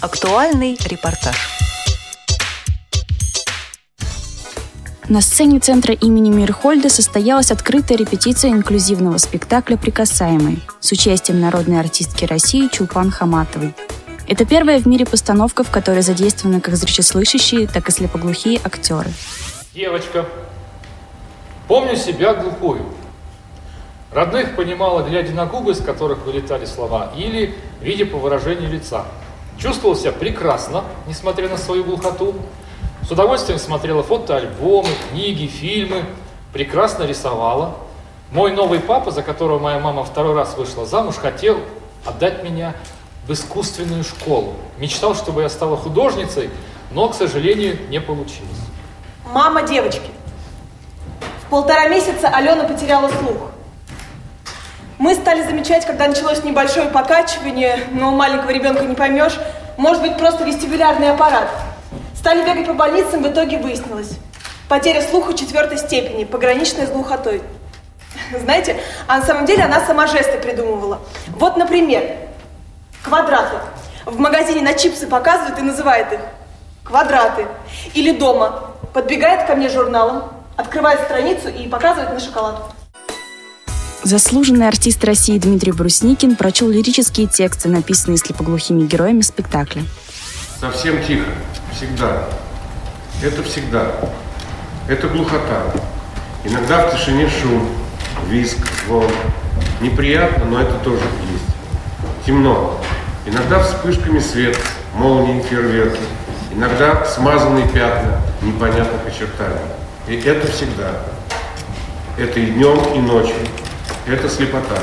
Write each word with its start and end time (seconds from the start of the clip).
Актуальный 0.00 0.78
репортаж. 0.88 1.34
На 5.08 5.20
сцене 5.20 5.58
центра 5.58 5.92
имени 5.92 6.30
Мирхольда 6.30 6.88
состоялась 6.88 7.50
открытая 7.50 7.98
репетиция 7.98 8.52
инклюзивного 8.52 9.18
спектакля 9.18 9.76
«Прикасаемый» 9.76 10.62
с 10.78 10.92
участием 10.92 11.40
народной 11.40 11.80
артистки 11.80 12.26
России 12.26 12.68
Чулпан 12.68 13.10
Хаматовой. 13.10 13.74
Это 14.28 14.44
первая 14.44 14.78
в 14.78 14.86
мире 14.86 15.04
постановка, 15.04 15.64
в 15.64 15.70
которой 15.72 16.02
задействованы 16.02 16.60
как 16.60 16.76
зрячеслышащие, 16.76 17.66
так 17.66 17.88
и 17.88 17.90
слепоглухие 17.90 18.60
актеры. 18.62 19.10
Девочка, 19.74 20.26
помню 21.66 21.96
себя 21.96 22.34
глухую. 22.34 22.84
Родных 24.12 24.54
понимала, 24.54 25.02
глядя 25.02 25.32
на 25.32 25.46
губы, 25.46 25.74
с 25.74 25.80
которых 25.80 26.24
вылетали 26.24 26.66
слова, 26.66 27.12
или 27.16 27.56
видя 27.80 28.06
по 28.06 28.18
выражению 28.18 28.70
лица. 28.70 29.04
Чувствовал 29.58 29.96
себя 29.96 30.12
прекрасно, 30.12 30.84
несмотря 31.08 31.48
на 31.48 31.56
свою 31.56 31.82
глухоту, 31.82 32.34
с 33.02 33.10
удовольствием 33.10 33.58
смотрела 33.58 34.02
фотоальбомы, 34.02 34.90
книги, 35.10 35.46
фильмы, 35.46 36.04
прекрасно 36.52 37.04
рисовала. 37.04 37.74
Мой 38.30 38.52
новый 38.52 38.78
папа, 38.78 39.10
за 39.10 39.22
которого 39.22 39.58
моя 39.58 39.78
мама 39.80 40.04
второй 40.04 40.34
раз 40.34 40.56
вышла 40.56 40.86
замуж, 40.86 41.16
хотел 41.16 41.58
отдать 42.04 42.44
меня 42.44 42.74
в 43.26 43.32
искусственную 43.32 44.04
школу. 44.04 44.54
Мечтал, 44.78 45.14
чтобы 45.14 45.42
я 45.42 45.48
стала 45.48 45.76
художницей, 45.76 46.50
но, 46.92 47.08
к 47.08 47.14
сожалению, 47.14 47.78
не 47.88 48.00
получилось. 48.00 48.60
Мама 49.32 49.62
девочки. 49.62 50.10
В 51.46 51.50
полтора 51.50 51.88
месяца 51.88 52.28
Алена 52.28 52.64
потеряла 52.64 53.08
слух. 53.08 53.50
Мы 54.98 55.14
стали 55.14 55.42
замечать, 55.42 55.86
когда 55.86 56.08
началось 56.08 56.42
небольшое 56.42 56.88
покачивание, 56.88 57.86
но 57.92 58.10
маленького 58.10 58.50
ребенка 58.50 58.84
не 58.84 58.96
поймешь, 58.96 59.38
может 59.78 60.02
быть 60.02 60.18
просто 60.18 60.44
вестибулярный 60.44 61.10
аппарат– 61.10 61.48
Стали 62.18 62.44
бегать 62.44 62.66
по 62.66 62.74
больницам, 62.74 63.22
в 63.22 63.28
итоге 63.28 63.58
выяснилось. 63.58 64.18
Потеря 64.68 65.02
слуха 65.02 65.34
четвертой 65.34 65.78
степени, 65.78 66.24
пограничная 66.24 66.86
с 66.86 66.90
глухотой. 66.90 67.42
Знаете, 68.36 68.76
а 69.06 69.18
на 69.18 69.24
самом 69.24 69.46
деле 69.46 69.62
она 69.62 69.86
сама 69.86 70.08
жесты 70.08 70.36
придумывала. 70.38 71.00
Вот, 71.28 71.56
например, 71.56 72.16
квадраты. 73.02 73.56
В 74.04 74.18
магазине 74.18 74.62
на 74.62 74.74
чипсы 74.74 75.06
показывают 75.06 75.60
и 75.60 75.62
называет 75.62 76.12
их 76.12 76.20
квадраты. 76.82 77.46
Или 77.94 78.10
дома. 78.10 78.74
Подбегает 78.92 79.46
ко 79.46 79.54
мне 79.54 79.68
журналом, 79.68 80.24
открывает 80.56 81.00
страницу 81.02 81.48
и 81.48 81.68
показывает 81.68 82.12
на 82.12 82.18
шоколад. 82.18 82.56
Заслуженный 84.08 84.66
артист 84.66 85.04
России 85.04 85.36
Дмитрий 85.36 85.72
Брусникин 85.72 86.34
прочел 86.34 86.70
лирические 86.70 87.26
тексты, 87.26 87.68
написанные 87.68 88.16
слепоглухими 88.16 88.86
героями 88.86 89.20
спектакля. 89.20 89.82
Совсем 90.58 91.04
тихо, 91.04 91.26
всегда. 91.76 92.26
Это 93.22 93.42
всегда. 93.42 93.96
Это 94.88 95.08
глухота. 95.08 95.74
Иногда 96.42 96.88
в 96.88 96.96
тишине 96.96 97.28
шум, 97.28 97.68
визг, 98.30 98.56
звон. 98.86 99.10
Неприятно, 99.82 100.46
но 100.46 100.62
это 100.62 100.72
тоже 100.78 101.02
есть. 101.30 102.24
Темно. 102.24 102.80
Иногда 103.26 103.62
вспышками 103.62 104.20
свет, 104.20 104.56
молнии, 104.94 105.42
фейерверки. 105.42 106.00
Иногда 106.54 107.04
смазанные 107.04 107.68
пятна 107.68 108.22
непонятных 108.40 109.06
очертаний. 109.06 109.60
И 110.08 110.14
это 110.14 110.50
всегда. 110.50 110.92
Это 112.16 112.40
и 112.40 112.46
днем, 112.46 112.78
и 112.94 113.00
ночью. 113.00 113.36
Это 114.08 114.26
слепота. 114.26 114.80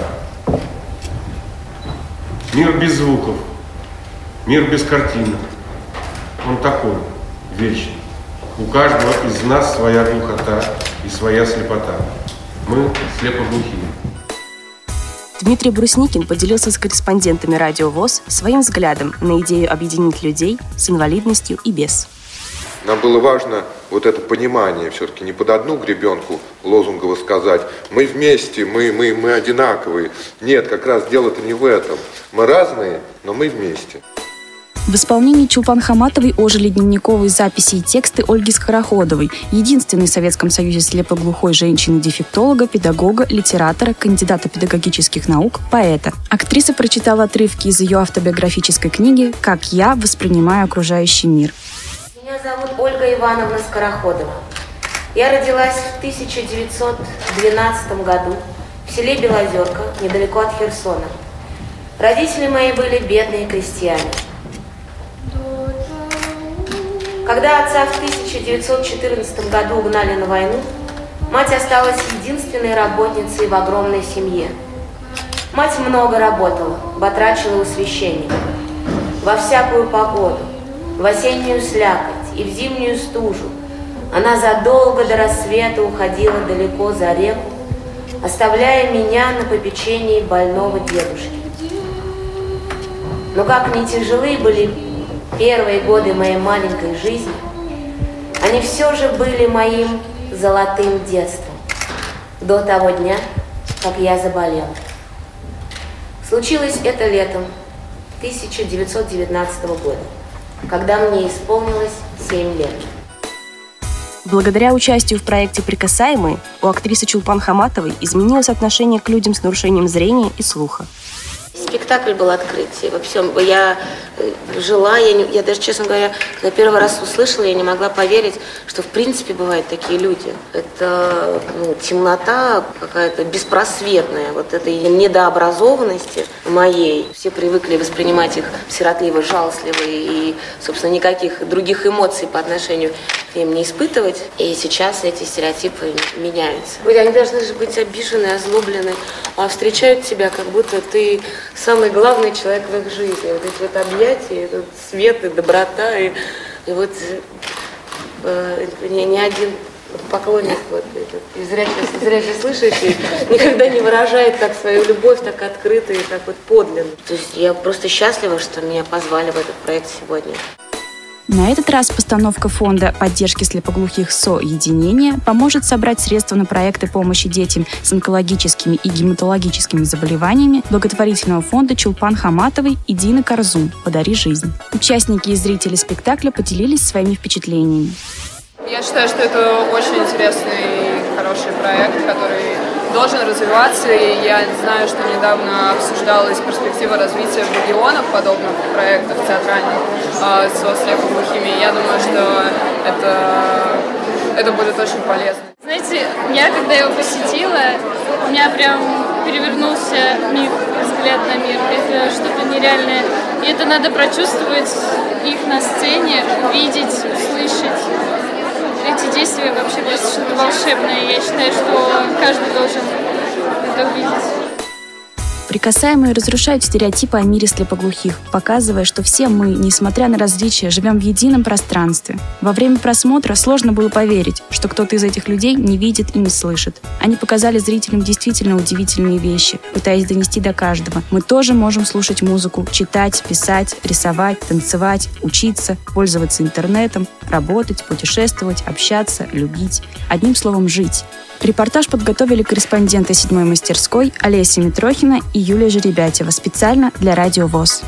Мир 2.54 2.78
без 2.78 2.98
звуков. 2.98 3.36
Мир 4.46 4.70
без 4.70 4.84
картинок. 4.84 5.40
Он 6.48 6.58
такой, 6.58 6.94
вечный. 7.58 7.96
У 8.60 8.66
каждого 8.66 9.12
из 9.28 9.42
нас 9.42 9.78
своя 9.78 10.04
глухота 10.04 10.64
и 11.04 11.10
своя 11.10 11.44
слепота. 11.44 11.96
Мы 12.68 12.92
слепоглухие. 13.20 13.88
Дмитрий 15.42 15.72
Брусникин 15.72 16.28
поделился 16.28 16.70
с 16.70 16.78
корреспондентами 16.78 17.56
Радио 17.56 17.90
ВОЗ 17.90 18.22
своим 18.28 18.60
взглядом 18.60 19.16
на 19.22 19.42
идею 19.42 19.74
объединить 19.74 20.22
людей 20.22 20.60
с 20.78 20.88
инвалидностью 20.92 21.58
и 21.64 21.72
без. 21.72 22.08
Нам 22.86 23.00
было 23.00 23.20
важно 23.20 23.64
вот 23.90 24.06
это 24.06 24.22
понимание, 24.22 24.90
все-таки 24.90 25.24
не 25.24 25.34
под 25.34 25.50
одну 25.50 25.78
гребенку 25.78 26.40
лозунгово 26.64 27.16
сказать, 27.16 27.62
мы 27.92 28.06
вместе, 28.06 28.66
мы, 28.66 28.92
мы, 28.92 29.14
мы 29.14 29.34
одинаковые. 29.34 30.12
Нет, 30.42 30.68
как 30.68 30.86
раз 30.86 31.08
дело-то 31.10 31.42
не 31.42 31.54
в 31.54 31.66
этом. 31.66 31.98
Мы 32.32 32.46
разные, 32.46 33.02
но 33.24 33.34
мы 33.34 33.50
вместе. 33.50 34.02
В 34.88 34.94
исполнении 34.94 35.48
Чулпан 35.48 35.82
Хаматовой 35.82 36.36
ожили 36.38 36.70
дневниковые 36.70 37.30
записи 37.30 37.78
и 37.78 37.82
тексты 37.82 38.24
Ольги 38.28 38.52
Скороходовой, 38.52 39.32
единственной 39.52 40.06
в 40.06 40.10
Советском 40.10 40.52
Союзе 40.52 40.80
слепоглухой 40.80 41.54
женщины-дефектолога, 41.54 42.68
педагога, 42.68 43.26
литератора, 43.28 43.96
кандидата 43.98 44.48
педагогических 44.48 45.28
наук, 45.28 45.60
поэта. 45.72 46.14
Актриса 46.30 46.72
прочитала 46.74 47.24
отрывки 47.24 47.70
из 47.70 47.80
ее 47.80 47.98
автобиографической 47.98 48.92
книги 48.92 49.34
«Как 49.42 49.74
я 49.74 49.96
воспринимаю 49.96 50.66
окружающий 50.66 51.30
мир». 51.30 51.52
Зовут 52.46 52.78
Ольга 52.78 53.12
Ивановна 53.16 53.58
Скороходова. 53.58 54.32
Я 55.16 55.32
родилась 55.32 55.74
в 55.74 55.98
1912 55.98 58.04
году 58.04 58.36
в 58.88 58.92
селе 58.92 59.18
Белозерка, 59.18 59.82
недалеко 60.00 60.42
от 60.42 60.56
Херсона. 60.60 61.08
Родители 61.98 62.48
мои 62.48 62.72
были 62.72 63.00
бедные 63.00 63.48
крестьяне– 63.48 64.04
когда 67.26 67.64
отца 67.64 67.88
в 67.88 67.98
1914 67.98 69.50
году 69.50 69.78
угнали 69.78 70.14
на 70.14 70.28
войну, 70.28 70.62
мать 71.32 71.52
осталась 71.52 71.98
единственной 72.22 72.76
работницей 72.76 73.48
в 73.48 73.56
огромной 73.56 74.04
семье. 74.04 74.50
Мать 75.54 75.80
много 75.80 76.20
работала, 76.20 76.78
батрачила 76.98 77.64
у 77.64 77.66
священника. 77.66 78.36
Во 79.24 79.36
всякую 79.36 79.88
погоду, 79.88 80.38
в 81.00 81.04
осеннюю 81.04 81.60
слякоть 81.60 82.25
и 82.38 82.44
в 82.44 82.48
зимнюю 82.48 82.98
стужу 82.98 83.50
она 84.14 84.40
задолго 84.40 85.06
до 85.06 85.18
рассвета 85.18 85.84
уходила 85.84 86.40
далеко 86.48 86.94
за 86.94 87.14
реку, 87.14 87.52
оставляя 88.24 88.92
меня 88.92 89.32
на 89.40 89.46
попечении 89.46 90.22
больного 90.22 90.80
дедушки. 90.80 91.32
Но 93.36 93.44
как 93.44 93.76
не 93.76 93.86
тяжелы 93.86 94.38
были 94.38 94.74
первые 95.38 95.82
годы 95.82 96.14
моей 96.14 96.38
маленькой 96.38 96.96
жизни, 96.96 97.34
они 98.42 98.62
все 98.62 98.96
же 98.96 99.10
были 99.10 99.48
моим 99.48 100.00
золотым 100.32 101.04
детством 101.06 101.56
до 102.42 102.62
того 102.64 102.92
дня, 102.92 103.18
как 103.82 103.98
я 104.00 104.18
заболела. 104.18 104.70
Случилось 106.28 106.80
это 106.84 107.08
летом 107.08 107.46
1919 108.20 109.66
года, 109.84 109.98
когда 110.70 110.98
мне 111.10 111.28
исполнилось 111.28 111.92
7 112.30 112.58
лет. 112.58 112.74
Благодаря 114.26 114.74
участию 114.74 115.20
в 115.20 115.24
проекте 115.24 115.62
«Прикасаемые» 115.62 116.40
у 116.62 116.68
актрисы 116.68 117.06
Чулпан 117.06 117.40
Хаматовой 117.40 117.94
изменилось 118.02 118.50
отношение 118.50 119.00
к 119.00 119.10
людям 119.10 119.36
с 119.36 119.44
нарушением 119.44 119.88
зрения 119.88 120.32
и 120.38 120.42
слуха. 120.42 120.88
Спектакль 121.68 122.14
был 122.14 122.30
открытие. 122.30 122.92
Во 122.92 123.00
всем 123.00 123.38
я 123.40 123.78
э, 124.18 124.32
жила, 124.60 124.98
я, 124.98 125.14
не, 125.14 125.24
я 125.34 125.42
даже, 125.42 125.60
честно 125.60 125.86
говоря, 125.86 126.14
когда 126.36 126.52
первый 126.52 126.80
раз 126.80 127.00
услышала, 127.02 127.44
я 127.44 127.54
не 127.54 127.64
могла 127.64 127.90
поверить, 127.90 128.36
что 128.68 128.82
в 128.82 128.88
принципе 128.88 129.34
бывают 129.34 129.68
такие 129.68 130.00
люди. 130.00 130.34
Это 130.54 131.42
ну, 131.58 131.76
темнота 131.82 132.64
какая-то 132.80 133.24
беспросветная, 133.24 134.32
вот 134.34 134.54
этой 134.54 134.76
недообразованности 134.76 136.26
моей. 136.46 137.08
Все 137.14 137.32
привыкли 137.32 137.78
воспринимать 137.78 138.38
их 138.38 138.46
сиротливо, 138.70 139.22
жалостливо 139.22 139.84
и, 139.86 140.36
собственно, 140.64 140.92
никаких 140.92 141.48
других 141.48 141.88
эмоций 141.88 142.28
по 142.28 142.40
отношению 142.40 142.94
к 143.34 143.36
ним 143.36 143.54
не 143.54 143.64
испытывать. 143.64 144.22
И 144.38 144.54
сейчас 144.54 145.04
эти 145.04 145.24
стереотипы 145.24 145.94
меняются. 146.18 146.78
Они 146.86 147.12
должны 147.12 147.44
же 147.44 147.54
быть 147.54 147.78
обижены, 147.78 148.28
озлоблены, 148.28 148.94
а 149.36 149.48
встречают 149.48 150.04
тебя, 150.04 150.30
как 150.30 150.46
будто 150.48 150.80
ты 150.82 151.22
самый 151.56 151.90
главный 151.90 152.34
человек 152.34 152.64
в 152.70 152.76
их 152.76 152.92
жизни. 152.92 153.32
Вот 153.32 153.44
эти 153.46 153.62
вот 153.62 153.76
объятия, 153.76 154.44
этот 154.44 154.66
свет 154.90 155.24
и 155.24 155.30
доброта, 155.30 155.98
и, 155.98 156.12
и 156.66 156.72
вот 156.72 156.92
э, 158.24 158.68
ни, 158.90 159.18
один 159.18 159.52
поклонник 160.10 160.58
вот 160.72 160.84
этот, 160.94 161.22
и 161.36 161.44
зрячий, 161.46 161.72
зрячий 162.02 162.34
слышащий 162.40 162.98
никогда 163.30 163.68
не 163.70 163.80
выражает 163.80 164.40
так 164.40 164.54
свою 164.54 164.84
любовь 164.84 165.22
так 165.24 165.42
открыто 165.42 165.94
и 165.94 166.00
так 166.10 166.22
вот 166.26 166.36
подлинно. 166.48 166.92
То 167.08 167.14
есть 167.14 167.36
я 167.36 167.54
просто 167.54 167.88
счастлива, 167.88 168.40
что 168.40 168.62
меня 168.62 168.84
позвали 168.84 169.32
в 169.32 169.38
этот 169.38 169.56
проект 169.64 169.88
сегодня. 169.88 170.34
На 171.28 171.52
этот 171.52 171.72
раз 171.72 171.90
постановка 171.90 172.50
фонда 172.50 172.94
поддержки 173.00 173.44
слепоглухих 173.44 174.12
«Соединение» 174.12 175.16
поможет 175.26 175.66
собрать 175.66 176.00
средства 176.00 176.36
на 176.36 176.46
проекты 176.46 176.88
помощи 176.88 177.28
детям 177.28 177.66
с 177.82 177.92
онкологическими 177.92 178.76
и 178.76 178.90
гематологическими 178.90 179.84
заболеваниями 179.86 180.62
благотворительного 180.70 181.42
фонда 181.42 181.76
Чулпан 181.76 182.16
Хаматовой 182.16 182.78
и 182.86 182.94
Дины 182.94 183.24
Карзун 183.24 183.72
«Подари 183.84 184.14
жизнь». 184.14 184.54
Участники 184.72 185.30
и 185.30 185.36
зрители 185.36 185.74
спектакля 185.74 186.30
поделились 186.30 186.86
своими 186.86 187.16
впечатлениями. 187.16 187.92
Я 188.70 188.84
считаю, 188.84 189.08
что 189.08 189.24
это 189.24 189.66
очень 189.74 190.04
интересный 190.04 190.62
и 190.62 191.18
хороший 191.18 191.52
проект, 191.54 192.06
который 192.06 192.55
должен 192.96 193.28
развиваться, 193.28 193.92
и 193.92 194.24
я 194.24 194.40
знаю, 194.62 194.88
что 194.88 195.04
недавно 195.14 195.72
обсуждалась 195.72 196.40
перспектива 196.40 196.96
развития 196.96 197.44
в 197.44 197.52
регионах 197.52 198.06
подобных 198.06 198.52
проектов 198.74 199.18
театральных 199.28 199.80
э, 200.24 200.50
со 200.50 200.74
слепоглухими. 200.82 201.60
Я 201.60 201.74
думаю, 201.74 202.00
что 202.00 202.44
это, 202.88 203.78
это 204.38 204.52
будет 204.54 204.80
очень 204.80 205.02
полезно. 205.02 205.44
Знаете, 205.62 206.08
я 206.34 206.50
когда 206.52 206.74
его 206.74 206.92
посетила, 206.96 207.60
у 208.28 208.32
меня 208.32 208.50
прям 208.52 208.80
перевернулся 209.26 210.16
мир, 210.32 210.50
взгляд 210.82 211.20
на 211.28 211.36
мир. 211.46 211.60
Это 211.76 212.10
что-то 212.12 212.48
нереальное. 212.48 213.04
И 213.44 213.52
это 213.52 213.66
надо 213.66 213.92
прочувствовать 213.92 214.72
их 215.26 215.46
на 215.48 215.60
сцене, 215.60 216.24
увидеть, 216.48 217.05
эти 219.16 219.20
действия 219.20 219.52
вообще 219.54 219.82
просто 219.82 220.12
что-то 220.12 220.36
волшебное. 220.36 221.04
Я 221.06 221.22
считаю, 221.22 221.52
что 221.52 222.20
каждый 222.20 222.54
должен 222.54 222.82
это 223.64 223.88
увидеть. 223.88 224.45
Прикасаемые 225.48 226.14
разрушают 226.14 226.64
стереотипы 226.64 227.18
о 227.18 227.22
мире 227.22 227.48
слепоглухих, 227.48 228.20
показывая, 228.32 228.84
что 228.84 229.04
все 229.04 229.28
мы, 229.28 229.50
несмотря 229.50 230.08
на 230.08 230.18
различия, 230.18 230.70
живем 230.70 231.00
в 231.00 231.04
едином 231.04 231.44
пространстве. 231.44 232.18
Во 232.42 232.52
время 232.52 232.80
просмотра 232.80 233.36
сложно 233.36 233.72
было 233.72 233.90
поверить, 233.90 234.42
что 234.50 234.68
кто-то 234.68 234.96
из 234.96 235.04
этих 235.04 235.28
людей 235.28 235.56
не 235.56 235.78
видит 235.78 236.16
и 236.16 236.20
не 236.20 236.30
слышит. 236.30 236.82
Они 237.00 237.16
показали 237.16 237.60
зрителям 237.60 238.02
действительно 238.02 238.56
удивительные 238.56 239.20
вещи, 239.20 239.60
пытаясь 239.74 240.06
донести 240.06 240.40
до 240.40 240.54
каждого. 240.54 241.04
Мы 241.12 241.22
тоже 241.22 241.54
можем 241.54 241.86
слушать 241.86 242.22
музыку, 242.22 242.68
читать, 242.72 243.24
писать, 243.28 243.76
рисовать, 243.84 244.40
танцевать, 244.40 245.10
учиться, 245.22 245.78
пользоваться 245.94 246.42
интернетом, 246.42 247.08
работать, 247.30 247.84
путешествовать, 247.86 248.64
общаться, 248.66 249.28
любить. 249.32 249.82
Одним 250.10 250.36
словом, 250.36 250.68
жить. 250.68 251.06
Репортаж 251.42 251.88
подготовили 251.88 252.42
корреспонденты 252.42 253.14
седьмой 253.14 253.44
мастерской 253.44 254.14
Олеся 254.20 254.62
Митрохина 254.62 255.20
и 255.36 255.40
Юлия 255.40 255.70
Жеребятева 255.70 256.32
специально 256.32 256.94
для 257.02 257.14
Радио 257.14 257.48
ВОЗ. 257.48 257.84